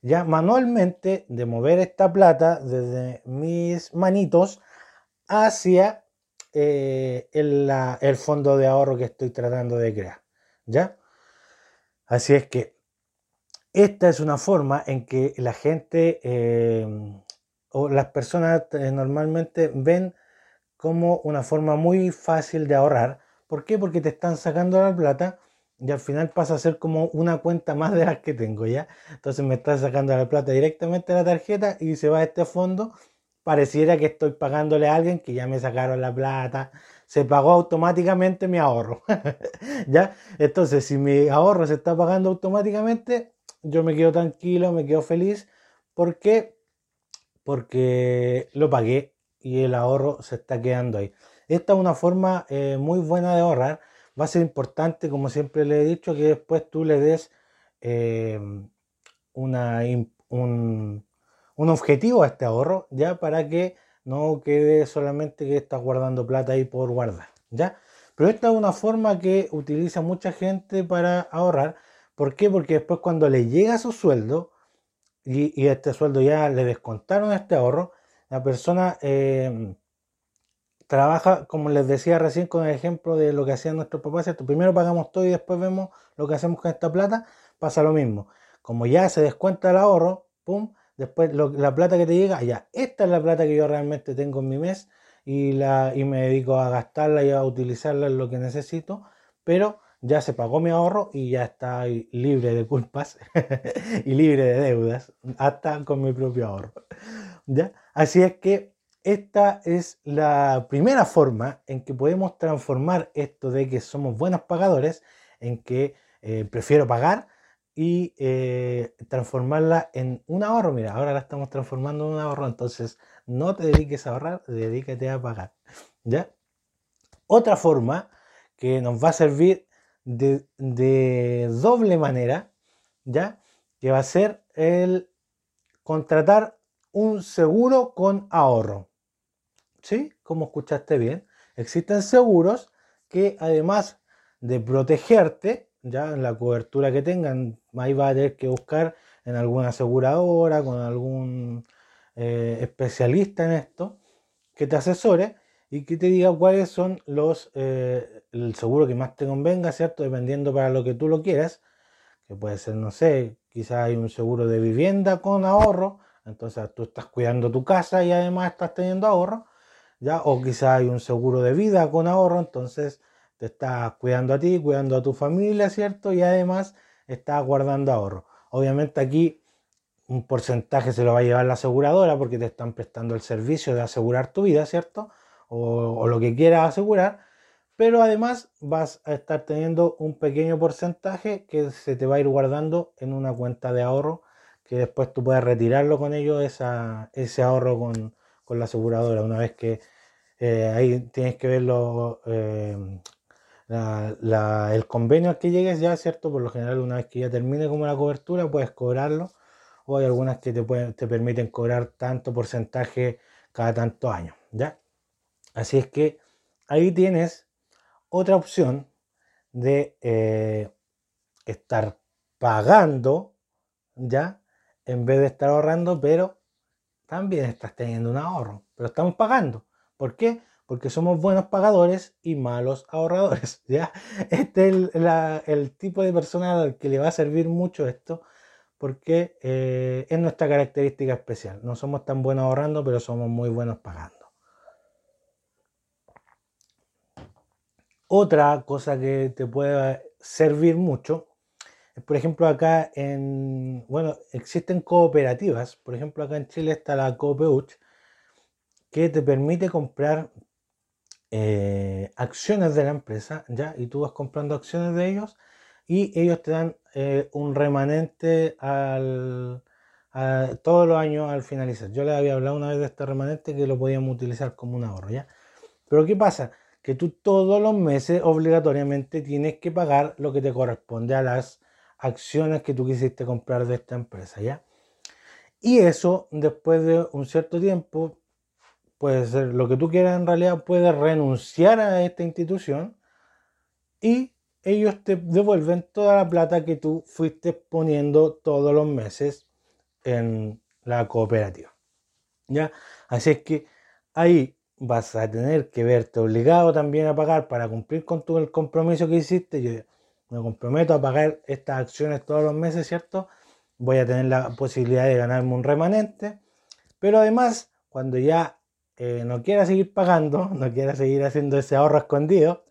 ya 0.01 0.23
manualmente 0.25 1.25
de 1.29 1.45
mover 1.45 1.79
esta 1.79 2.11
plata 2.11 2.59
desde 2.59 3.21
mis 3.25 3.93
manitos 3.93 4.61
hacia 5.27 6.03
eh, 6.51 7.29
el, 7.31 8.15
fondo 8.17 8.57
de 8.57 8.67
ahorro 8.67 8.97
que 8.97 9.05
estoy 9.05 9.31
tratando 9.31 9.77
de 9.77 9.93
crear. 9.93 10.21
¿Ya? 10.65 10.97
Así 12.05 12.33
es 12.35 12.47
que 12.47 12.77
esta 13.71 14.09
es 14.09 14.19
una 14.19 14.37
forma 14.37 14.83
en 14.85 15.05
que 15.05 15.33
la 15.37 15.53
gente 15.53 16.19
eh, 16.23 16.85
o 17.69 17.89
las 17.89 18.07
personas 18.07 18.65
eh, 18.73 18.91
normalmente 18.91 19.71
ven 19.73 20.13
como 20.77 21.17
una 21.23 21.43
forma 21.43 21.75
muy 21.75 22.11
fácil 22.11 22.67
de 22.67 22.75
ahorrar. 22.75 23.19
¿Por 23.53 23.65
qué? 23.65 23.77
Porque 23.77 24.01
te 24.01 24.09
están 24.09 24.35
sacando 24.35 24.81
la 24.81 24.95
plata 24.95 25.37
y 25.77 25.91
al 25.91 25.99
final 25.99 26.31
pasa 26.31 26.55
a 26.55 26.57
ser 26.57 26.79
como 26.79 27.09
una 27.09 27.37
cuenta 27.37 27.75
más 27.75 27.91
de 27.93 28.03
las 28.03 28.17
que 28.17 28.33
tengo, 28.33 28.65
¿ya? 28.65 28.87
Entonces 29.11 29.45
me 29.45 29.53
están 29.53 29.77
sacando 29.77 30.17
la 30.17 30.27
plata 30.27 30.51
directamente 30.51 31.13
a 31.13 31.17
la 31.17 31.23
tarjeta 31.23 31.77
y 31.79 31.95
se 31.95 32.09
va 32.09 32.17
a 32.17 32.23
este 32.23 32.45
fondo. 32.45 32.93
Pareciera 33.43 33.95
que 33.95 34.07
estoy 34.07 34.31
pagándole 34.31 34.87
a 34.87 34.95
alguien 34.95 35.19
que 35.19 35.35
ya 35.35 35.45
me 35.45 35.59
sacaron 35.59 36.01
la 36.01 36.15
plata, 36.15 36.71
se 37.05 37.25
pagó 37.25 37.51
automáticamente 37.51 38.47
mi 38.47 38.57
ahorro. 38.57 39.03
¿Ya? 39.87 40.15
Entonces, 40.39 40.83
si 40.85 40.97
mi 40.97 41.29
ahorro 41.29 41.67
se 41.67 41.75
está 41.75 41.95
pagando 41.95 42.29
automáticamente, 42.29 43.35
yo 43.61 43.83
me 43.83 43.95
quedo 43.95 44.11
tranquilo, 44.11 44.71
me 44.71 44.87
quedo 44.87 45.03
feliz. 45.03 45.47
¿Por 45.93 46.17
qué? 46.17 46.57
Porque 47.43 48.49
lo 48.53 48.71
pagué 48.71 49.13
y 49.39 49.61
el 49.63 49.75
ahorro 49.75 50.23
se 50.23 50.35
está 50.37 50.59
quedando 50.59 50.97
ahí. 50.97 51.13
Esta 51.47 51.73
es 51.73 51.79
una 51.79 51.93
forma 51.93 52.45
eh, 52.49 52.77
muy 52.79 52.99
buena 52.99 53.35
de 53.35 53.41
ahorrar. 53.41 53.79
Va 54.19 54.25
a 54.25 54.27
ser 54.27 54.41
importante, 54.41 55.09
como 55.09 55.29
siempre 55.29 55.65
le 55.65 55.81
he 55.81 55.85
dicho, 55.85 56.13
que 56.15 56.23
después 56.23 56.69
tú 56.69 56.85
le 56.85 56.99
des 56.99 57.31
una, 59.33 59.81
un, 60.29 61.05
un 61.55 61.69
objetivo 61.69 62.23
a 62.23 62.27
este 62.27 62.45
ahorro, 62.45 62.87
ya 62.91 63.19
para 63.19 63.47
que 63.49 63.75
no 64.05 64.41
quede 64.43 64.85
solamente 64.85 65.45
que 65.45 65.57
estás 65.57 65.81
guardando 65.81 66.25
plata 66.25 66.53
ahí 66.53 66.65
por 66.65 66.89
guardar, 66.91 67.27
¿ya? 67.49 67.77
Pero 68.15 68.29
esta 68.29 68.49
es 68.49 68.53
una 68.55 68.73
forma 68.73 69.19
que 69.19 69.49
utiliza 69.51 70.01
mucha 70.01 70.31
gente 70.31 70.83
para 70.83 71.21
ahorrar. 71.21 71.75
¿Por 72.15 72.35
qué? 72.35 72.49
Porque 72.49 72.75
después 72.75 72.99
cuando 72.99 73.29
le 73.29 73.47
llega 73.47 73.77
su 73.77 73.91
sueldo 73.91 74.51
y, 75.25 75.67
este 75.67 75.93
sueldo 75.93 76.21
ya 76.21 76.49
le 76.49 76.65
descontaron 76.65 77.31
este 77.33 77.55
ahorro, 77.55 77.91
la 78.29 78.43
persona 78.43 78.97
eh, 79.01 79.75
trabaja, 80.87 81.45
como 81.45 81.69
les 81.69 81.87
decía 81.87 82.19
recién 82.19 82.47
con 82.47 82.65
el 82.65 82.73
ejemplo 82.73 83.15
de 83.17 83.33
lo 83.33 83.45
que 83.45 83.53
hacían 83.53 83.75
nuestros 83.77 84.01
papás. 84.01 84.33
Primero 84.45 84.73
pagamos 84.73 85.11
todo 85.11 85.25
y 85.25 85.29
después 85.29 85.59
vemos 85.59 85.89
lo 86.17 86.27
que 86.27 86.35
hacemos 86.35 86.59
con 86.59 86.71
esta 86.71 86.91
plata, 86.91 87.25
pasa 87.59 87.83
lo 87.83 87.93
mismo. 87.93 88.27
Como 88.61 88.85
ya 88.85 89.09
se 89.09 89.21
descuenta 89.21 89.71
el 89.71 89.77
ahorro, 89.77 90.27
¡pum! 90.43 90.73
Después 90.97 91.33
la 91.33 91.73
plata 91.75 91.97
que 91.97 92.05
te 92.05 92.15
llega, 92.15 92.43
ya, 92.43 92.69
esta 92.71 93.05
es 93.05 93.09
la 93.09 93.21
plata 93.21 93.45
que 93.45 93.55
yo 93.55 93.67
realmente 93.67 94.13
tengo 94.15 94.41
en 94.41 94.49
mi 94.49 94.59
mes 94.59 94.89
y, 95.25 95.53
la, 95.53 95.93
y 95.95 96.03
me 96.03 96.21
dedico 96.23 96.59
a 96.59 96.69
gastarla 96.69 97.23
y 97.23 97.31
a 97.31 97.43
utilizarla 97.43 98.07
en 98.07 98.17
lo 98.17 98.29
que 98.29 98.37
necesito, 98.37 99.03
pero 99.43 99.79
ya 100.01 100.21
se 100.21 100.33
pagó 100.33 100.59
mi 100.59 100.69
ahorro 100.69 101.09
y 101.13 101.31
ya 101.31 101.45
está 101.45 101.85
libre 101.85 102.53
de 102.53 102.67
culpas 102.67 103.17
y 104.05 104.13
libre 104.13 104.43
de 104.43 104.59
deudas, 104.59 105.13
hasta 105.37 105.83
con 105.85 106.01
mi 106.01 106.13
propio 106.13 106.47
ahorro. 106.47 106.73
¿Ya? 107.45 107.73
Así 107.93 108.21
es 108.21 108.35
que 108.37 108.72
esta 109.03 109.61
es 109.65 109.99
la 110.03 110.67
primera 110.69 111.05
forma 111.05 111.61
en 111.67 111.83
que 111.83 111.93
podemos 111.93 112.37
transformar 112.37 113.11
esto 113.13 113.51
de 113.51 113.69
que 113.69 113.81
somos 113.81 114.17
buenos 114.17 114.41
pagadores, 114.43 115.03
en 115.39 115.61
que 115.61 115.95
eh, 116.21 116.45
prefiero 116.45 116.87
pagar 116.87 117.27
y 117.75 118.13
eh, 118.17 118.95
transformarla 119.09 119.89
en 119.93 120.23
un 120.27 120.43
ahorro. 120.43 120.71
Mira, 120.71 120.93
ahora 120.93 121.13
la 121.13 121.19
estamos 121.19 121.49
transformando 121.49 122.07
en 122.07 122.13
un 122.13 122.19
ahorro, 122.19 122.45
entonces 122.47 122.97
no 123.25 123.55
te 123.55 123.65
dediques 123.65 124.07
a 124.07 124.11
ahorrar, 124.11 124.43
dedícate 124.47 125.09
a 125.09 125.21
pagar. 125.21 125.53
¿Ya? 126.03 126.29
Otra 127.27 127.57
forma 127.57 128.09
que 128.55 128.81
nos 128.81 129.03
va 129.03 129.09
a 129.09 129.13
servir 129.13 129.67
de, 130.05 130.47
de 130.57 131.49
doble 131.49 131.97
manera, 131.97 132.51
¿ya? 133.05 133.41
Que 133.79 133.91
va 133.91 133.99
a 133.99 134.03
ser 134.03 134.43
el 134.53 135.09
contratar 135.83 136.57
un 136.91 137.23
seguro 137.23 137.93
con 137.95 138.27
ahorro. 138.29 138.92
¿Sí? 139.83 140.13
Como 140.23 140.45
escuchaste 140.45 140.97
bien, 140.97 141.27
existen 141.55 142.01
seguros 142.01 142.71
que 143.09 143.37
además 143.39 143.99
de 144.39 144.59
protegerte, 144.59 145.69
ya 145.83 146.13
en 146.13 146.23
la 146.23 146.37
cobertura 146.37 146.91
que 146.91 147.01
tengan, 147.01 147.59
ahí 147.77 147.93
va 147.93 148.09
a 148.09 148.13
tener 148.15 148.35
que 148.37 148.47
buscar 148.47 148.95
en 149.25 149.35
alguna 149.35 149.69
aseguradora, 149.69 150.63
con 150.63 150.79
algún 150.81 151.65
eh, 152.15 152.59
especialista 152.61 153.45
en 153.45 153.51
esto, 153.51 153.99
que 154.55 154.67
te 154.67 154.75
asesore 154.77 155.35
y 155.69 155.85
que 155.85 155.97
te 155.97 156.07
diga 156.07 156.31
cuáles 156.33 156.69
son 156.69 157.01
los, 157.05 157.51
eh, 157.55 158.23
el 158.31 158.55
seguro 158.55 158.87
que 158.87 158.95
más 158.95 159.15
te 159.15 159.27
convenga, 159.27 159.71
¿cierto? 159.71 160.03
Dependiendo 160.03 160.53
para 160.53 160.69
lo 160.69 160.83
que 160.83 160.93
tú 160.93 161.09
lo 161.09 161.21
quieras, 161.21 161.61
que 162.27 162.35
puede 162.35 162.57
ser, 162.57 162.75
no 162.75 162.91
sé, 162.91 163.37
quizás 163.49 163.85
hay 163.85 163.95
un 163.97 164.09
seguro 164.09 164.47
de 164.47 164.59
vivienda 164.59 165.21
con 165.21 165.45
ahorro, 165.45 165.99
entonces 166.25 166.73
tú 166.75 166.83
estás 166.83 167.05
cuidando 167.07 167.51
tu 167.51 167.63
casa 167.65 168.03
y 168.03 168.11
además 168.11 168.51
estás 168.51 168.73
teniendo 168.73 169.07
ahorro, 169.07 169.45
O 170.23 170.41
quizás 170.41 170.79
hay 170.79 170.87
un 170.87 170.99
seguro 170.99 171.41
de 171.41 171.53
vida 171.53 171.89
con 171.89 172.07
ahorro, 172.07 172.39
entonces 172.39 173.01
te 173.37 173.45
estás 173.47 173.93
cuidando 173.93 174.33
a 174.33 174.39
ti, 174.39 174.59
cuidando 174.59 174.97
a 174.97 175.01
tu 175.01 175.13
familia, 175.13 175.69
¿cierto? 175.69 176.11
Y 176.13 176.21
además 176.21 176.75
estás 177.07 177.43
guardando 177.45 177.91
ahorro. 177.91 178.25
Obviamente 178.49 178.99
aquí 178.99 179.41
un 180.07 180.27
porcentaje 180.27 180.91
se 180.91 181.03
lo 181.03 181.13
va 181.13 181.19
a 181.19 181.23
llevar 181.23 181.45
la 181.45 181.53
aseguradora 181.53 182.17
porque 182.17 182.37
te 182.37 182.45
están 182.45 182.73
prestando 182.73 183.15
el 183.15 183.21
servicio 183.21 183.73
de 183.75 183.81
asegurar 183.81 184.33
tu 184.33 184.43
vida, 184.43 184.65
¿cierto? 184.65 185.09
O, 185.47 186.07
lo 186.07 186.19
que 186.19 186.35
quieras 186.35 186.69
asegurar. 186.69 187.19
Pero 187.75 188.01
además 188.03 188.49
vas 188.59 189.01
a 189.05 189.13
estar 189.13 189.41
teniendo 189.45 189.95
un 189.99 190.19
pequeño 190.19 190.59
porcentaje 190.59 191.45
que 191.45 191.71
se 191.71 191.95
te 191.95 192.05
va 192.05 192.17
a 192.17 192.19
ir 192.19 192.27
guardando 192.27 192.93
en 192.97 193.13
una 193.13 193.33
cuenta 193.33 193.73
de 193.73 193.81
ahorro 193.83 194.21
que 194.63 194.77
después 194.77 195.13
tú 195.13 195.23
puedes 195.23 195.43
retirarlo 195.43 195.97
con 195.99 196.13
ello, 196.13 196.39
ese 196.41 197.43
ahorro 197.43 197.79
con, 197.79 198.15
con 198.45 198.59
la 198.59 198.65
aseguradora, 198.65 199.23
una 199.23 199.37
vez 199.37 199.53
que 199.53 199.81
eh, 200.45 200.67
ahí 200.67 200.99
tienes 201.13 201.37
que 201.37 201.47
ver 201.47 201.63
eh, 202.25 202.99
el 203.69 204.87
convenio 204.87 205.29
al 205.29 205.37
que 205.39 205.51
llegues 205.51 205.79
ya, 205.79 205.95
¿cierto? 205.95 206.31
Por 206.33 206.41
lo 206.41 206.49
general, 206.49 206.79
una 206.79 206.97
vez 206.97 207.07
que 207.07 207.19
ya 207.19 207.29
termine 207.29 207.69
como 207.69 207.85
la 207.85 207.95
cobertura, 207.95 208.51
puedes 208.51 208.71
cobrarlo. 208.71 209.31
O 209.85 209.97
hay 209.97 210.05
algunas 210.05 210.39
que 210.39 210.51
te, 210.51 210.61
pueden, 210.63 210.95
te 210.95 211.07
permiten 211.07 211.47
cobrar 211.47 211.87
tanto 211.97 212.33
porcentaje 212.33 213.19
cada 213.53 213.73
tantos 213.73 214.13
años, 214.13 214.35
¿ya? 214.51 214.79
Así 215.53 215.77
es 215.77 215.87
que 215.87 216.19
ahí 216.67 216.91
tienes 216.91 217.47
otra 218.09 218.35
opción 218.35 218.89
de 219.53 219.97
eh, 220.01 220.69
estar 221.45 221.99
pagando, 222.37 223.33
¿ya? 223.95 224.41
En 224.85 225.05
vez 225.05 225.19
de 225.19 225.27
estar 225.27 225.49
ahorrando, 225.49 226.01
pero 226.01 226.41
también 227.05 227.45
estás 227.45 227.75
teniendo 227.75 228.11
un 228.11 228.17
ahorro, 228.17 228.65
pero 228.75 228.87
estamos 228.87 229.15
pagando. 229.15 229.65
¿Por 230.03 230.17
qué? 230.17 230.41
Porque 230.65 230.89
somos 230.89 231.21
buenos 231.21 231.45
pagadores 231.45 232.13
y 232.21 232.35
malos 232.35 232.85
ahorradores. 232.89 233.63
Este 234.29 234.67
es 234.67 234.89
el, 235.47 235.71
tipo 235.77 236.03
de 236.03 236.11
persona 236.11 236.61
al 236.61 236.77
que 236.77 236.89
le 236.89 236.99
va 236.99 237.07
a 237.07 237.11
servir 237.11 237.47
mucho 237.47 237.87
esto, 237.87 238.21
porque 238.77 239.37
eh, 239.41 240.05
es 240.09 240.19
nuestra 240.19 240.49
característica 240.49 241.13
especial. 241.13 241.61
No 241.63 241.77
somos 241.77 242.03
tan 242.03 242.21
buenos 242.21 242.43
ahorrando, 242.43 242.83
pero 242.83 242.99
somos 242.99 243.29
muy 243.29 243.47
buenos 243.47 243.77
pagando. 243.77 244.33
Otra 248.07 248.61
cosa 248.65 248.99
que 248.99 249.31
te 249.33 249.47
puede 249.47 250.01
servir 250.19 250.75
mucho 250.75 251.29
por 252.05 252.17
ejemplo, 252.17 252.47
acá 252.47 252.91
en, 252.95 253.85
bueno, 253.87 254.17
existen 254.31 254.81
cooperativas, 254.81 255.75
por 255.75 255.93
ejemplo, 255.93 256.23
acá 256.23 256.37
en 256.37 256.47
Chile 256.47 256.71
está 256.71 256.95
la 256.95 257.15
Coopeuch, 257.17 257.73
que 258.93 259.09
te 259.09 259.21
permite 259.21 259.69
comprar 259.69 260.31
eh, 261.31 262.11
acciones 262.15 262.75
de 262.75 262.83
la 262.85 262.91
empresa, 262.91 263.43
¿ya? 263.49 263.75
Y 263.77 263.87
tú 263.87 264.01
vas 264.01 264.13
comprando 264.13 264.55
acciones 264.55 264.95
de 264.95 265.09
ellos 265.09 265.35
y 265.87 266.17
ellos 266.19 266.41
te 266.41 266.51
dan 266.51 266.77
eh, 266.93 267.29
un 267.33 267.55
remanente 267.55 268.55
al, 268.59 269.63
todos 270.61 270.87
los 270.87 270.97
años 270.97 271.31
al 271.31 271.43
finalizar. 271.43 271.91
Yo 271.91 272.03
les 272.03 272.15
había 272.15 272.35
hablado 272.35 272.55
una 272.55 272.69
vez 272.69 272.79
de 272.79 272.85
este 272.85 273.05
remanente 273.05 273.55
que 273.55 273.67
lo 273.67 273.77
podíamos 273.77 274.15
utilizar 274.15 274.55
como 274.55 274.77
un 274.77 274.83
ahorro, 274.85 275.09
¿ya? 275.09 275.27
Pero 275.89 276.05
¿qué 276.05 276.15
pasa? 276.15 276.51
que 276.83 276.95
tú 276.95 277.09
todos 277.09 277.61
los 277.61 277.73
meses 277.73 278.21
obligatoriamente 278.23 279.21
tienes 279.21 279.57
que 279.59 279.71
pagar 279.71 280.15
lo 280.17 280.33
que 280.33 280.41
te 280.41 280.53
corresponde 280.53 281.15
a 281.15 281.23
las 281.23 281.61
acciones 281.97 282.61
que 282.61 282.73
tú 282.73 282.85
quisiste 282.85 283.25
comprar 283.25 283.65
de 283.65 283.75
esta 283.75 283.95
empresa, 283.95 284.41
¿ya? 284.41 284.63
Y 285.61 285.79
eso, 285.79 286.27
después 286.29 286.83
de 286.83 287.07
un 287.13 287.25
cierto 287.25 287.59
tiempo, 287.61 288.17
puede 289.03 289.25
ser 289.25 289.47
lo 289.47 289.67
que 289.67 289.75
tú 289.75 289.89
quieras 289.89 290.17
en 290.17 290.25
realidad, 290.25 290.63
puedes 290.63 290.95
renunciar 290.95 291.77
a 291.81 292.05
esta 292.05 292.23
institución 292.23 292.95
y 293.99 294.33
ellos 294.63 295.03
te 295.03 295.17
devuelven 295.17 295.85
toda 295.91 296.15
la 296.15 296.29
plata 296.29 296.63
que 296.63 296.77
tú 296.77 297.03
fuiste 297.05 297.51
poniendo 297.51 298.31
todos 298.35 298.73
los 298.73 298.87
meses 298.87 299.45
en 300.05 300.61
la 300.85 301.09
cooperativa. 301.09 301.75
¿Ya? 302.47 302.71
Así 303.09 303.31
es 303.31 303.39
que 303.39 303.67
ahí 304.13 304.55
vas 304.77 305.13
a 305.17 305.29
tener 305.29 305.69
que 305.69 305.83
verte 305.83 306.21
obligado 306.21 306.71
también 306.71 307.07
a 307.07 307.13
pagar 307.13 307.49
para 307.49 307.67
cumplir 307.67 308.05
con 308.05 308.23
tu, 308.23 308.37
el 308.37 308.51
compromiso 308.51 309.09
que 309.09 309.17
hiciste. 309.17 309.61
Yo 309.61 309.81
me 310.29 310.41
comprometo 310.41 310.93
a 310.93 311.01
pagar 311.01 311.41
estas 311.45 311.81
acciones 311.81 312.25
todos 312.25 312.41
los 312.41 312.53
meses, 312.53 312.87
¿cierto? 312.87 313.27
Voy 313.77 313.97
a 313.97 314.05
tener 314.05 314.27
la 314.27 314.51
posibilidad 314.51 315.03
de 315.03 315.17
ganarme 315.17 315.55
un 315.55 315.63
remanente. 315.65 316.39
Pero 316.99 317.17
además, 317.17 317.69
cuando 317.89 318.17
ya 318.17 318.59
no 318.97 319.43
quiera 319.43 319.65
seguir 319.65 319.93
pagando, 319.93 320.49
no 320.49 320.71
quiera 320.73 320.95
seguir 320.95 321.23
haciendo 321.23 321.57
ese 321.57 321.75
ahorro 321.75 321.97
escondido, 321.97 322.65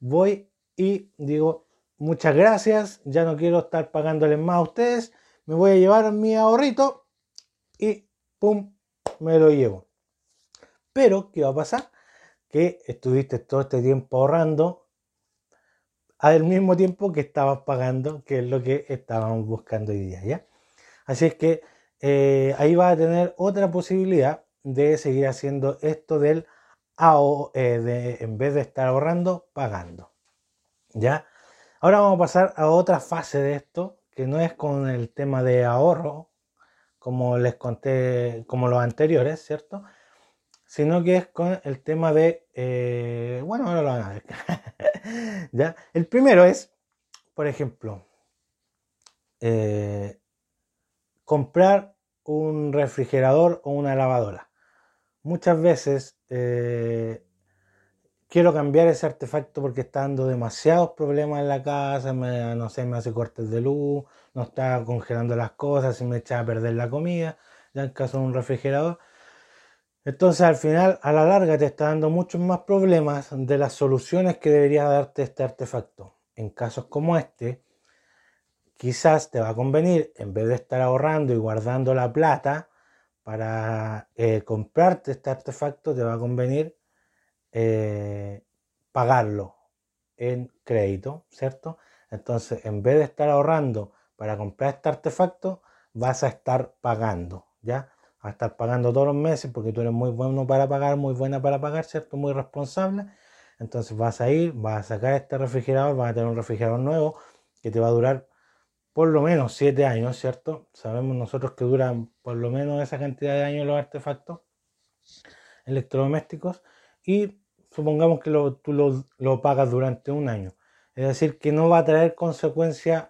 voy 0.00 0.50
y 0.76 1.12
digo, 1.16 1.66
muchas 1.96 2.34
gracias, 2.34 3.00
ya 3.04 3.24
no 3.24 3.36
quiero 3.36 3.60
estar 3.60 3.90
pagándoles 3.90 4.38
más 4.38 4.56
a 4.56 4.62
ustedes, 4.62 5.12
me 5.46 5.54
voy 5.54 5.72
a 5.72 5.76
llevar 5.76 6.12
mi 6.12 6.34
ahorrito 6.34 7.06
y 7.78 8.08
pum, 8.38 8.74
me 9.20 9.38
lo 9.38 9.50
llevo. 9.50 9.88
Pero, 10.92 11.30
¿qué 11.32 11.42
va 11.42 11.50
a 11.50 11.54
pasar? 11.54 11.90
Que 12.48 12.78
estuviste 12.86 13.38
todo 13.38 13.62
este 13.62 13.82
tiempo 13.82 14.18
ahorrando 14.18 14.88
al 16.18 16.44
mismo 16.44 16.76
tiempo 16.76 17.12
que 17.12 17.20
estabas 17.20 17.60
pagando, 17.66 18.24
que 18.24 18.38
es 18.38 18.46
lo 18.46 18.62
que 18.62 18.86
estábamos 18.88 19.46
buscando 19.46 19.92
hoy 19.92 20.00
día. 20.00 20.46
Así 21.04 21.26
es 21.26 21.34
que 21.34 21.62
eh, 22.00 22.54
ahí 22.58 22.76
vas 22.76 22.94
a 22.94 22.96
tener 22.96 23.34
otra 23.36 23.70
posibilidad 23.70 24.43
de 24.64 24.98
seguir 24.98 25.28
haciendo 25.28 25.78
esto 25.82 26.18
del 26.18 26.46
eh, 27.54 27.78
de, 27.78 28.16
en 28.20 28.38
vez 28.38 28.54
de 28.54 28.62
estar 28.62 28.88
ahorrando, 28.88 29.48
pagando. 29.52 30.12
¿Ya? 30.92 31.26
Ahora 31.80 32.00
vamos 32.00 32.16
a 32.16 32.18
pasar 32.18 32.54
a 32.56 32.68
otra 32.68 33.00
fase 33.00 33.38
de 33.38 33.54
esto, 33.54 34.00
que 34.10 34.26
no 34.26 34.40
es 34.40 34.54
con 34.54 34.88
el 34.88 35.10
tema 35.10 35.42
de 35.42 35.64
ahorro, 35.64 36.30
como 36.98 37.38
les 37.38 37.54
conté, 37.54 38.44
como 38.48 38.68
los 38.68 38.82
anteriores, 38.82 39.44
¿cierto? 39.44 39.84
sino 40.74 41.04
que 41.04 41.16
es 41.16 41.26
con 41.28 41.60
el 41.62 41.84
tema 41.84 42.12
de, 42.12 42.48
eh, 42.52 43.40
bueno, 43.44 43.68
ahora 43.68 43.82
lo 43.82 43.88
van 43.90 44.02
a 44.02 44.08
ver. 44.08 44.24
¿Ya? 45.52 45.76
El 45.92 46.06
primero 46.08 46.44
es, 46.44 46.74
por 47.32 47.46
ejemplo, 47.46 48.04
eh, 49.38 50.18
comprar 51.24 51.94
un 52.24 52.72
refrigerador 52.72 53.60
o 53.62 53.70
una 53.70 53.94
lavadora. 53.94 54.50
Muchas 55.24 55.58
veces 55.58 56.18
eh, 56.28 57.24
quiero 58.28 58.52
cambiar 58.52 58.88
ese 58.88 59.06
artefacto 59.06 59.62
porque 59.62 59.80
está 59.80 60.00
dando 60.00 60.26
demasiados 60.26 60.90
problemas 60.90 61.40
en 61.40 61.48
la 61.48 61.62
casa, 61.62 62.12
no 62.12 62.68
sé, 62.68 62.84
me 62.84 62.98
hace 62.98 63.10
cortes 63.10 63.48
de 63.48 63.62
luz, 63.62 64.04
no 64.34 64.42
está 64.42 64.84
congelando 64.84 65.34
las 65.34 65.52
cosas, 65.52 65.98
y 66.02 66.04
me 66.04 66.18
echa 66.18 66.40
a 66.40 66.44
perder 66.44 66.74
la 66.74 66.90
comida, 66.90 67.38
ya 67.72 67.84
en 67.84 67.90
caso 67.90 68.18
de 68.18 68.24
un 68.24 68.34
refrigerador. 68.34 68.98
Entonces 70.04 70.42
al 70.42 70.56
final, 70.56 70.98
a 71.02 71.10
la 71.12 71.24
larga, 71.24 71.56
te 71.56 71.64
está 71.64 71.86
dando 71.86 72.10
muchos 72.10 72.40
más 72.40 72.60
problemas 72.60 73.28
de 73.32 73.56
las 73.56 73.72
soluciones 73.72 74.36
que 74.36 74.50
debería 74.50 74.84
darte 74.84 75.22
este 75.22 75.42
artefacto. 75.42 76.18
En 76.36 76.50
casos 76.50 76.86
como 76.88 77.16
este, 77.16 77.64
quizás 78.76 79.30
te 79.30 79.40
va 79.40 79.48
a 79.48 79.54
convenir, 79.54 80.12
en 80.16 80.34
vez 80.34 80.48
de 80.48 80.56
estar 80.56 80.82
ahorrando 80.82 81.32
y 81.32 81.36
guardando 81.38 81.94
la 81.94 82.12
plata 82.12 82.68
para 83.24 84.10
eh, 84.14 84.42
comprarte 84.44 85.12
este 85.12 85.30
artefacto, 85.30 85.94
te 85.94 86.04
va 86.04 86.14
a 86.14 86.18
convenir 86.18 86.76
eh, 87.52 88.44
pagarlo 88.92 89.56
en 90.16 90.52
crédito, 90.64 91.26
¿cierto? 91.30 91.78
Entonces, 92.10 92.64
en 92.64 92.82
vez 92.82 92.98
de 92.98 93.04
estar 93.04 93.28
ahorrando 93.28 93.92
para 94.16 94.36
comprar 94.36 94.74
este 94.74 94.88
artefacto, 94.88 95.62
vas 95.94 96.22
a 96.22 96.28
estar 96.28 96.74
pagando, 96.80 97.46
¿ya? 97.62 97.90
a 98.24 98.30
estar 98.30 98.56
pagando 98.56 98.92
todos 98.92 99.08
los 99.08 99.16
meses 99.16 99.50
porque 99.52 99.72
tú 99.72 99.82
eres 99.82 99.92
muy 99.92 100.10
bueno 100.10 100.46
para 100.46 100.66
pagar, 100.66 100.96
muy 100.96 101.12
buena 101.12 101.42
para 101.42 101.60
pagar, 101.60 101.84
¿cierto? 101.84 102.16
Muy 102.16 102.32
responsable. 102.32 103.06
Entonces 103.58 103.96
vas 103.96 104.20
a 104.22 104.30
ir, 104.30 104.52
vas 104.54 104.90
a 104.90 104.94
sacar 104.94 105.12
este 105.12 105.36
refrigerador, 105.36 105.94
vas 105.94 106.10
a 106.10 106.14
tener 106.14 106.28
un 106.30 106.36
refrigerador 106.36 106.80
nuevo 106.80 107.16
que 107.62 107.70
te 107.70 107.80
va 107.80 107.88
a 107.88 107.90
durar 107.90 108.26
por 108.94 109.08
lo 109.08 109.20
menos 109.20 109.52
7 109.54 109.84
años, 109.84 110.18
¿cierto? 110.18 110.68
Sabemos 110.72 111.16
nosotros 111.16 111.52
que 111.52 111.64
duran 111.64 112.10
por 112.22 112.36
lo 112.36 112.50
menos 112.50 112.82
esa 112.82 112.98
cantidad 112.98 113.34
de 113.34 113.44
años 113.44 113.66
los 113.66 113.76
artefactos 113.76 114.40
electrodomésticos 115.66 116.62
y 117.04 117.42
supongamos 117.70 118.20
que 118.20 118.30
tú 118.62 118.72
lo, 119.18 119.42
pagas 119.42 119.70
durante 119.70 120.10
un 120.12 120.30
año. 120.30 120.52
Es 120.94 121.06
decir, 121.08 121.38
que 121.38 121.52
no 121.52 121.68
va 121.68 121.78
a 121.78 121.84
traer 121.84 122.14
consecuencias 122.14 123.08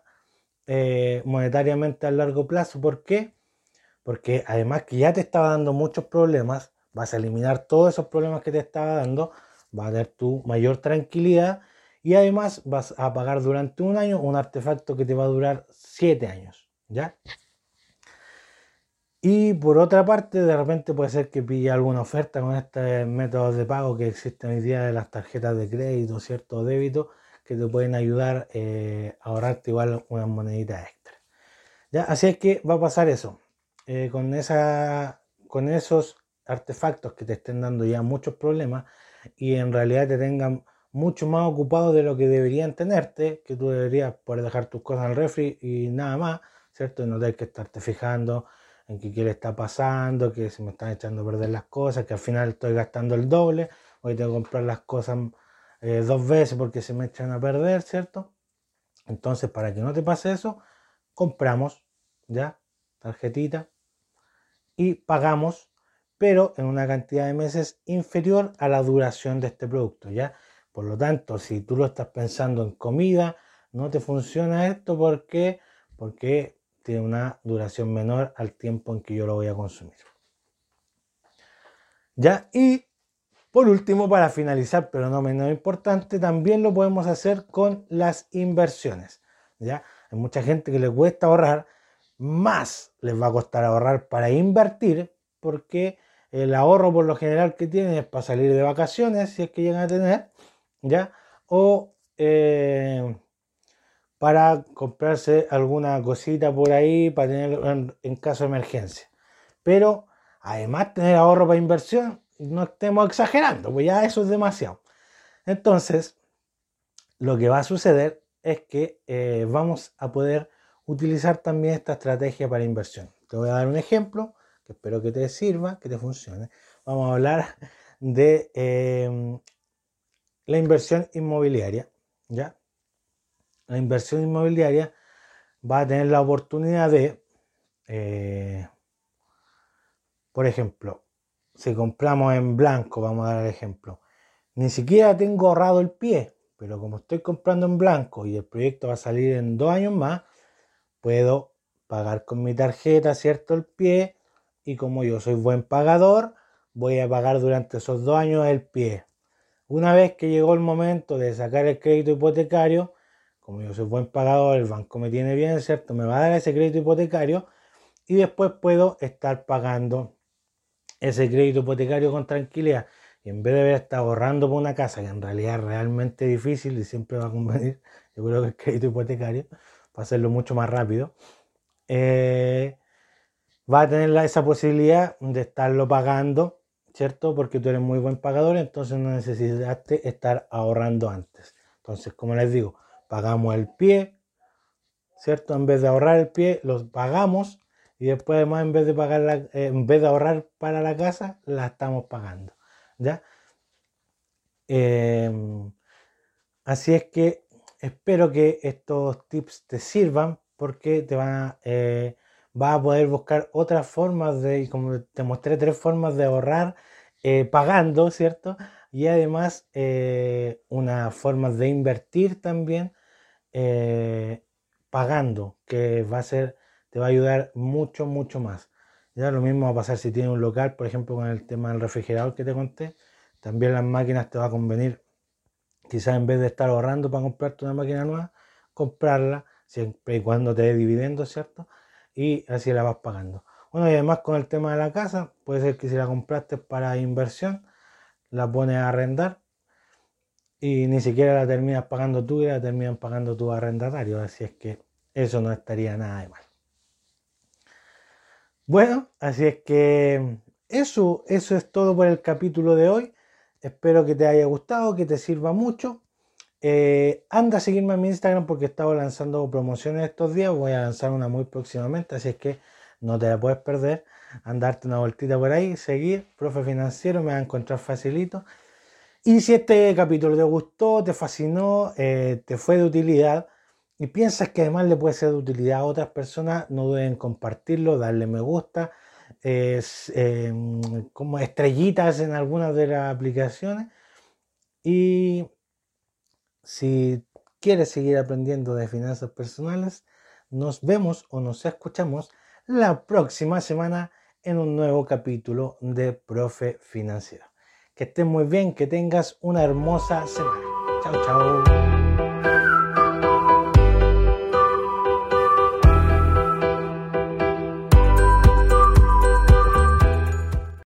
eh, 0.67 1.23
monetariamente 1.25 2.07
a 2.09 2.11
largo 2.11 2.49
plazo. 2.49 2.81
¿Por 2.81 3.05
qué? 3.05 3.35
porque 4.05 4.45
además 4.47 4.85
que 4.85 4.99
ya 4.99 5.13
te 5.13 5.21
estaba 5.21 5.49
dando 5.51 5.73
muchos 5.73 6.05
problemas, 6.05 6.73
vas 6.93 7.15
a 7.15 7.17
eliminar 7.17 7.67
todos 7.67 7.95
esos 7.95 8.07
problemas 8.07 8.43
que 8.43 8.53
te 8.53 8.59
estaba 8.59 8.95
dando, 8.95 9.33
va 9.77 9.89
a 9.89 9.91
dar 9.91 10.07
tu 10.07 10.43
mayor 10.47 10.77
tranquilidad 10.77 11.63
y 12.05 12.15
además 12.15 12.61
vas 12.67 12.95
a 12.99 13.15
pagar 13.15 13.43
durante 13.43 13.83
un 13.83 13.97
año 13.97 14.21
un 14.21 14.37
artefacto 14.37 14.95
que 14.95 15.07
te 15.07 15.15
va 15.15 15.25
a 15.25 15.29
durar 15.29 15.67
siete 15.71 16.27
años, 16.27 16.69
¿ya? 16.87 17.17
Y 19.23 19.55
por 19.55 19.79
otra 19.79 20.05
parte, 20.05 20.43
de 20.43 20.55
repente 20.55 20.93
puede 20.93 21.09
ser 21.09 21.31
que 21.31 21.43
pille 21.43 21.71
alguna 21.71 22.03
oferta 22.03 22.43
con 22.43 22.55
estos 22.55 23.07
métodos 23.07 23.57
de 23.57 23.65
pago 23.65 23.97
que 23.97 24.09
existen 24.09 24.51
hoy 24.51 24.61
día 24.61 24.83
de 24.83 24.93
las 24.93 25.11
tarjetas 25.11 25.57
de 25.57 25.71
crédito, 25.71 26.21
¿cierto? 26.21 26.63
Débito, 26.63 27.09
que 27.43 27.57
te 27.57 27.67
pueden 27.69 27.95
ayudar 27.95 28.49
eh, 28.53 29.17
a 29.23 29.31
ahorrarte 29.31 29.71
igual 29.71 30.05
unas 30.11 30.29
moneditas 30.29 30.83
extra. 30.87 31.15
¿Ya? 31.91 32.03
Así 32.05 32.27
es 32.27 32.37
que 32.39 32.61
va 32.69 32.75
a 32.75 32.81
pasar 32.81 33.09
eso. 33.09 33.41
Eh, 33.87 34.11
con, 34.13 34.35
esa, 34.35 35.23
con 35.49 35.71
esos 35.71 36.17
artefactos 36.45 37.15
que 37.15 37.25
te 37.25 37.33
estén 37.33 37.63
dando 37.63 37.87
ya 37.87 38.03
muchos 38.03 38.35
problemas 38.35 38.85
y 39.37 39.55
en 39.55 39.73
realidad 39.73 40.07
te 40.07 40.19
tengan 40.19 40.65
mucho 40.95 41.27
más 41.27 41.49
ocupado 41.49 41.93
de 41.93 42.05
lo 42.05 42.17
que 42.17 42.29
deberían 42.29 42.75
tenerte, 42.75 43.43
que 43.45 43.57
tú 43.57 43.69
deberías 43.69 44.15
poder 44.15 44.45
dejar 44.45 44.67
tus 44.67 44.83
cosas 44.83 45.07
en 45.07 45.11
el 45.11 45.17
refri 45.17 45.59
y 45.61 45.89
nada 45.89 46.17
más, 46.17 46.41
¿cierto? 46.73 47.05
No 47.05 47.19
tener 47.19 47.35
que 47.35 47.45
estarte 47.45 47.81
fijando 47.81 48.47
en 48.87 49.01
qué, 49.01 49.11
qué 49.13 49.25
le 49.25 49.33
está 49.33 49.57
pasando, 49.57 50.33
que 50.33 50.51
se 50.51 50.63
me 50.63 50.71
están 50.71 50.93
echando 50.93 51.23
a 51.23 51.27
perder 51.27 51.51
las 51.51 51.65
cosas, 51.65 52.07
que 52.07 52.15
al 52.15 52.21
final 52.21 52.51
estoy 52.51 52.75
gastando 52.75 53.17
el 53.17 53.29
doble. 53.29 53.71
hoy 54.03 54.15
tengo 54.15 54.31
que 54.31 54.35
comprar 54.35 54.63
las 54.63 54.83
cosas 54.83 55.19
eh, 55.81 56.03
dos 56.07 56.29
veces 56.29 56.57
porque 56.57 56.81
se 56.81 56.95
me 56.95 57.07
echan 57.07 57.33
a 57.33 57.41
perder, 57.41 57.83
¿cierto? 57.83 58.33
Entonces, 59.07 59.51
para 59.51 59.75
que 59.75 59.81
no 59.81 59.93
te 59.93 60.03
pase 60.03 60.31
eso, 60.31 60.61
compramos, 61.13 61.85
¿ya? 62.29 62.61
Tarjetita 63.01 63.69
y 64.77 64.95
pagamos, 64.95 65.71
pero 66.19 66.55
en 66.57 66.67
una 66.67 66.87
cantidad 66.87 67.27
de 67.27 67.35
meses 67.35 67.81
inferior 67.85 68.53
a 68.59 68.69
la 68.69 68.83
duración 68.83 69.41
de 69.41 69.49
este 69.49 69.67
producto, 69.67 70.11
¿ya? 70.11 70.35
Por 70.75 70.87
lo 70.87 70.99
tanto, 70.99 71.39
si 71.39 71.61
tú 71.61 71.77
lo 71.77 71.87
estás 71.87 72.09
pensando 72.09 72.65
en 72.65 72.73
comida, 72.73 73.37
no 73.71 73.91
te 73.91 74.01
funciona 74.01 74.67
esto 74.67 74.99
porque, 74.99 75.61
porque 75.97 76.59
tiene 76.83 77.01
una 77.01 77.39
duración 77.45 77.95
menor 77.95 78.35
al 78.37 78.55
tiempo 78.55 78.93
en 78.93 79.01
que 79.01 79.15
yo 79.15 79.25
lo 79.25 79.37
voy 79.37 79.47
a 79.47 79.55
consumir. 79.55 79.95
¿Ya? 82.17 82.49
Y 82.53 82.87
por 83.53 83.69
último, 83.69 84.09
para 84.09 84.31
finalizar, 84.31 84.91
pero 84.91 85.09
no 85.11 85.23
menos 85.23 85.49
importante, 85.49 86.19
también 86.19 86.65
lo 86.65 86.75
podemos 86.75 87.07
hacer 87.07 87.47
con 87.47 87.87
las 87.89 88.27
inversiones. 88.33 89.23
¿ya? 89.61 89.85
Hay 90.11 90.19
mucha 90.19 90.43
gente 90.43 90.73
que 90.73 90.81
le 90.81 90.91
cuesta 90.91 91.29
ahorrar, 91.29 91.69
más 92.19 92.91
les 92.99 93.15
va 93.15 93.29
a 93.29 93.33
costar 93.33 93.63
ahorrar 93.63 94.09
para 94.09 94.29
invertir, 94.29 95.15
porque 95.39 95.99
el 96.33 96.53
ahorro 96.53 96.93
por 96.93 97.05
lo 97.05 97.15
general 97.15 97.55
que 97.55 97.69
tienen 97.69 97.95
es 97.95 98.05
para 98.05 98.23
salir 98.23 98.53
de 98.53 98.63
vacaciones, 98.63 99.31
si 99.31 99.45
es 99.45 99.53
que 99.53 99.63
llegan 99.63 99.83
a 99.83 99.87
tener, 99.87 100.33
O 101.47 101.95
eh, 102.17 103.17
para 104.19 104.65
comprarse 104.75 105.47
alguna 105.51 106.01
cosita 106.03 106.55
por 106.55 106.73
ahí 106.73 107.11
para 107.11 107.29
tener 107.29 107.97
en 108.03 108.17
caso 108.17 108.45
de 108.45 108.49
emergencia. 108.49 109.07
Pero 109.63 110.07
además 110.41 110.95
tener 110.95 111.17
ahorro 111.17 111.47
para 111.47 111.59
inversión 111.59 112.23
no 112.39 112.65
estemos 112.65 113.07
exagerando, 113.07 113.73
pues 113.73 113.87
ya 113.87 114.05
eso 114.05 114.23
es 114.23 114.29
demasiado. 114.29 114.81
Entonces, 115.47 116.19
lo 117.19 117.39
que 117.39 117.49
va 117.49 117.59
a 117.59 117.65
suceder 117.65 118.23
es 118.43 118.63
que 118.63 119.01
eh, 119.07 119.47
vamos 119.49 119.95
a 119.99 120.13
poder 120.13 120.51
utilizar 120.87 121.39
también 121.39 121.75
esta 121.75 121.95
estrategia 121.95 122.49
para 122.49 122.65
inversión. 122.65 123.11
Te 123.29 123.37
voy 123.37 123.49
a 123.49 123.53
dar 123.53 123.67
un 123.67 123.77
ejemplo 123.77 124.35
que 124.65 124.73
espero 124.73 125.01
que 125.03 125.13
te 125.13 125.29
sirva, 125.29 125.79
que 125.79 125.89
te 125.89 125.99
funcione. 125.99 126.51
Vamos 126.85 127.11
a 127.11 127.15
hablar 127.15 127.57
de 128.01 128.51
em, 128.55 129.39
la 130.47 130.59
inversión 130.59 131.09
inmobiliaria. 131.15 131.89
¿ya? 132.29 132.57
La 133.67 133.79
inversión 133.79 134.23
inmobiliaria 134.23 134.93
va 135.69 135.81
a 135.81 135.87
tener 135.87 136.07
la 136.07 136.21
oportunidad 136.21 136.91
de, 136.91 137.25
eh, 137.89 138.69
por 140.33 140.47
ejemplo, 140.47 141.05
si 141.55 141.75
compramos 141.75 142.35
en 142.35 142.57
blanco, 142.57 143.01
vamos 143.01 143.27
a 143.27 143.35
dar 143.35 143.45
el 143.45 143.51
ejemplo, 143.51 144.01
ni 144.55 144.71
siquiera 144.71 145.17
tengo 145.17 145.49
ahorrado 145.49 145.81
el 145.81 145.91
pie, 145.91 146.37
pero 146.57 146.79
como 146.79 146.99
estoy 146.99 147.21
comprando 147.21 147.67
en 147.67 147.79
blanco 147.79 148.27
y 148.27 148.37
el 148.37 148.45
proyecto 148.45 148.89
va 148.89 148.95
a 148.95 148.97
salir 148.97 149.37
en 149.37 149.57
dos 149.57 149.71
años 149.71 149.93
más, 149.93 150.23
puedo 151.01 151.55
pagar 151.87 152.25
con 152.25 152.43
mi 152.43 152.55
tarjeta, 152.55 153.15
¿cierto? 153.15 153.55
El 153.55 153.65
pie 153.65 154.17
y 154.65 154.77
como 154.77 155.05
yo 155.05 155.21
soy 155.21 155.35
buen 155.35 155.63
pagador, 155.63 156.35
voy 156.73 157.01
a 157.01 157.09
pagar 157.09 157.41
durante 157.41 157.79
esos 157.79 158.05
dos 158.05 158.17
años 158.17 158.47
el 158.47 158.63
pie. 158.67 159.05
Una 159.69 159.95
vez 159.95 160.15
que 160.15 160.29
llegó 160.29 160.55
el 160.55 160.61
momento 160.61 161.19
de 161.19 161.35
sacar 161.35 161.67
el 161.67 161.79
crédito 161.79 162.13
hipotecario, 162.13 162.95
como 163.41 163.63
yo 163.63 163.75
soy 163.75 163.87
buen 163.87 164.07
pagador, 164.07 164.57
el 164.59 164.65
banco 164.67 164.99
me 164.99 165.11
tiene 165.11 165.35
bien, 165.35 165.61
¿cierto? 165.61 165.95
Me 165.95 166.05
va 166.05 166.19
a 166.19 166.21
dar 166.21 166.33
ese 166.33 166.53
crédito 166.55 166.79
hipotecario 166.79 167.47
y 168.07 168.17
después 168.17 168.53
puedo 168.61 168.99
estar 169.01 169.47
pagando 169.47 170.17
ese 171.01 171.29
crédito 171.29 171.61
hipotecario 171.61 172.13
con 172.13 172.27
tranquilidad 172.27 172.87
y 173.25 173.31
en 173.31 173.43
vez 173.43 173.55
de 173.55 173.61
haber 173.63 173.75
estado 173.75 174.05
ahorrando 174.05 174.49
por 174.49 174.59
una 174.59 174.75
casa 174.75 175.01
que 175.01 175.09
en 175.09 175.23
realidad 175.23 175.57
es 175.57 175.65
realmente 175.65 176.27
difícil 176.27 176.79
y 176.79 176.85
siempre 176.85 177.19
va 177.19 177.27
a 177.27 177.31
convenir, 177.31 177.81
yo 178.17 178.25
creo 178.25 178.43
que 178.43 178.49
el 178.49 178.57
crédito 178.57 178.87
hipotecario, 178.89 179.47
para 179.93 180.05
hacerlo 180.05 180.29
mucho 180.31 180.55
más 180.55 180.69
rápido, 180.69 181.15
eh, 181.89 182.77
va 183.73 183.83
a 183.83 183.89
tener 183.89 184.15
esa 184.25 184.45
posibilidad 184.45 185.17
de 185.21 185.41
estarlo 185.41 185.89
pagando, 185.89 186.61
¿cierto? 186.95 187.35
Porque 187.35 187.61
tú 187.61 187.69
eres 187.69 187.81
muy 187.81 187.99
buen 187.99 188.17
pagador, 188.17 188.57
entonces 188.57 188.97
no 188.99 189.11
necesitaste 189.11 190.09
estar 190.09 190.47
ahorrando 190.51 191.11
antes. 191.11 191.55
Entonces, 191.79 192.15
como 192.15 192.35
les 192.35 192.53
digo, 192.53 192.77
pagamos 193.09 193.55
el 193.55 193.69
pie, 193.69 194.17
¿cierto? 195.19 195.55
En 195.55 195.67
vez 195.67 195.83
de 195.83 195.89
ahorrar 195.89 196.19
el 196.19 196.29
pie, 196.29 196.61
los 196.63 196.85
pagamos 196.85 197.61
y 197.99 198.07
después 198.07 198.37
además 198.37 198.63
en 198.63 198.73
vez 198.73 198.87
de 198.87 198.95
pagar 198.95 199.49
eh, 199.53 199.67
en 199.67 199.87
vez 199.87 200.01
de 200.01 200.07
ahorrar 200.07 200.49
para 200.59 200.83
la 200.83 200.97
casa, 200.97 201.41
la 201.45 201.67
estamos 201.67 202.05
pagando. 202.07 202.55
¿Ya? 202.99 203.23
Em, 204.69 205.73
así 206.65 206.95
es 206.95 207.05
que 207.05 207.47
espero 207.81 208.31
que 208.33 208.61
estos 208.63 209.29
tips 209.29 209.67
te 209.67 209.79
sirvan 209.79 210.39
porque 210.57 211.03
te 211.03 211.17
van 211.17 211.29
a, 211.29 211.59
eh, 211.65 212.17
vas 212.55 212.77
a 212.79 212.83
poder 212.83 213.09
buscar 213.09 213.51
otras 213.53 213.87
formas 213.87 214.43
de, 214.43 214.69
como 214.71 215.03
te 215.03 215.23
mostré, 215.23 215.57
tres 215.59 215.77
formas 215.79 216.17
de 216.17 216.25
ahorrar 216.25 216.77
eh, 217.23 217.45
pagando, 217.47 218.11
¿cierto? 218.11 218.57
Y 218.93 219.09
además 219.09 219.69
una 220.69 221.11
forma 221.11 221.51
de 221.51 221.69
invertir 221.69 222.41
también 222.41 222.93
pagando, 224.91 225.59
que 225.67 226.03
va 226.05 226.19
a 226.19 226.23
ser 226.23 226.57
te 226.91 227.01
va 227.01 227.07
a 227.07 227.09
ayudar 227.09 227.51
mucho, 227.55 228.07
mucho 228.07 228.39
más. 228.41 228.71
Ya 229.15 229.31
lo 229.33 229.41
mismo 229.41 229.67
va 229.67 229.73
a 229.73 229.75
pasar 229.75 229.99
si 229.99 230.13
tienes 230.13 230.31
un 230.31 230.41
local, 230.41 230.77
por 230.77 230.87
ejemplo, 230.87 231.17
con 231.17 231.27
el 231.27 231.47
tema 231.47 231.71
del 231.73 231.81
refrigerador 231.81 232.35
que 232.35 232.45
te 232.45 232.55
conté. 232.55 232.95
También 233.41 233.75
las 233.75 233.83
máquinas 233.85 234.31
te 234.31 234.39
va 234.39 234.47
a 234.47 234.51
convenir, 234.51 235.03
quizás 235.91 236.17
en 236.17 236.27
vez 236.27 236.41
de 236.41 236.47
estar 236.49 236.71
ahorrando 236.71 237.11
para 237.11 237.23
comprarte 237.25 237.65
una 237.65 237.75
máquina 237.75 238.05
nueva, 238.05 238.33
comprarla 238.75 239.45
siempre 239.67 240.17
y 240.17 240.23
cuando 240.23 240.55
te 240.55 240.63
dé 240.63 240.75
dividendos, 240.77 241.33
¿cierto? 241.33 241.69
Y 242.15 242.45
así 242.49 242.73
la 242.73 242.83
vas 242.83 242.97
pagando. 242.97 243.45
Bueno, 243.73 243.89
y 243.91 243.95
además 243.95 244.21
con 244.21 244.37
el 244.37 244.47
tema 244.47 244.73
de 244.73 244.79
la 244.79 244.93
casa, 244.93 245.33
puede 245.45 245.61
ser 245.61 245.77
que 245.77 245.89
si 245.89 245.97
la 245.97 246.07
compraste 246.07 246.59
para 246.59 246.97
inversión, 246.97 247.67
la 248.31 248.51
pones 248.51 248.77
a 248.77 248.89
arrendar 248.89 249.41
y 250.61 250.87
ni 250.87 251.01
siquiera 251.01 251.35
la 251.35 251.47
terminas 251.47 251.85
pagando 251.87 252.25
tú 252.25 252.43
y 252.43 252.47
la 252.47 252.61
terminan 252.61 252.97
pagando 252.97 253.37
tu 253.37 253.53
arrendatario. 253.53 254.21
Así 254.21 254.45
es 254.45 254.53
que 254.53 254.83
eso 255.13 255.41
no 255.41 255.53
estaría 255.53 255.97
nada 255.97 256.23
de 256.23 256.29
mal. 256.29 256.43
Bueno, 258.67 259.11
así 259.21 259.45
es 259.45 259.57
que 259.65 260.39
eso, 260.69 261.25
eso 261.29 261.55
es 261.57 261.71
todo 261.71 261.95
por 261.95 262.07
el 262.07 262.23
capítulo 262.23 262.77
de 262.77 262.89
hoy. 262.89 263.15
Espero 263.61 264.07
que 264.07 264.15
te 264.15 264.27
haya 264.27 264.47
gustado, 264.47 264.95
que 264.95 265.05
te 265.05 265.19
sirva 265.19 265.53
mucho. 265.53 266.01
Eh, 266.67 267.27
anda 267.29 267.59
a 267.59 267.61
seguirme 267.61 267.93
en 267.93 268.01
mi 268.01 268.09
Instagram 268.09 268.47
porque 268.47 268.65
he 268.65 268.69
estado 268.69 268.95
lanzando 268.95 269.51
promociones 269.51 270.09
estos 270.09 270.35
días. 270.35 270.51
Voy 270.51 270.73
a 270.73 270.81
lanzar 270.81 271.11
una 271.11 271.29
muy 271.29 271.45
próximamente, 271.45 272.15
así 272.15 272.31
es 272.31 272.37
que 272.37 272.59
no 273.01 273.19
te 273.19 273.29
la 273.29 273.39
puedes 273.39 273.59
perder. 273.59 274.07
Andarte 274.45 274.89
una 274.89 274.99
vueltita 274.99 275.39
por 275.39 275.53
ahí, 275.53 275.77
seguir, 275.77 276.27
profe 276.39 276.65
financiero, 276.65 277.23
me 277.23 277.33
va 277.33 277.39
a 277.39 277.43
encontrar 277.43 277.79
facilito. 277.79 278.47
Y 279.25 279.43
si 279.43 279.55
este 279.55 279.95
capítulo 279.95 280.37
te 280.37 280.43
gustó, 280.45 281.05
te 281.05 281.13
fascinó, 281.15 281.93
eh, 281.99 282.43
te 282.47 282.57
fue 282.59 282.79
de 282.79 282.85
utilidad, 282.85 283.49
y 283.99 284.07
piensas 284.09 284.51
que 284.51 284.63
además 284.63 284.87
le 284.87 284.97
puede 284.97 285.15
ser 285.15 285.31
de 285.31 285.37
utilidad 285.37 285.81
a 285.81 285.85
otras 285.85 286.09
personas, 286.11 286.71
no 286.71 286.93
deben 286.95 287.17
compartirlo, 287.17 287.99
darle 287.99 288.27
me 288.27 288.41
gusta, 288.41 288.93
em, 289.43 291.09
como 291.13 291.39
estrellitas 291.39 292.21
en 292.21 292.33
algunas 292.33 292.75
de 292.75 292.87
las 292.89 293.15
aplicaciones. 293.15 293.89
Y 294.83 295.47
si 296.65 297.25
quieres 297.61 297.91
seguir 297.91 298.19
aprendiendo 298.19 298.75
de 298.75 298.89
finanzas 298.89 299.31
personales, 299.31 300.05
nos 300.51 300.81
vemos 300.83 301.27
o 301.31 301.41
nos 301.41 301.65
escuchamos 301.65 302.31
la 302.67 303.07
próxima 303.07 303.61
semana 303.61 304.11
en 304.43 304.59
un 304.59 304.77
nuevo 304.77 305.05
capítulo 305.07 305.79
de 305.81 306.13
Profe 306.13 306.79
Financiero. 306.81 307.47
Que 307.95 308.05
estés 308.05 308.27
muy 308.27 308.45
bien, 308.45 308.75
que 308.75 308.87
tengas 308.87 309.39
una 309.41 309.63
hermosa 309.63 310.27
semana. 310.27 310.61
Chao, 311.03 311.25
chao. 311.25 311.94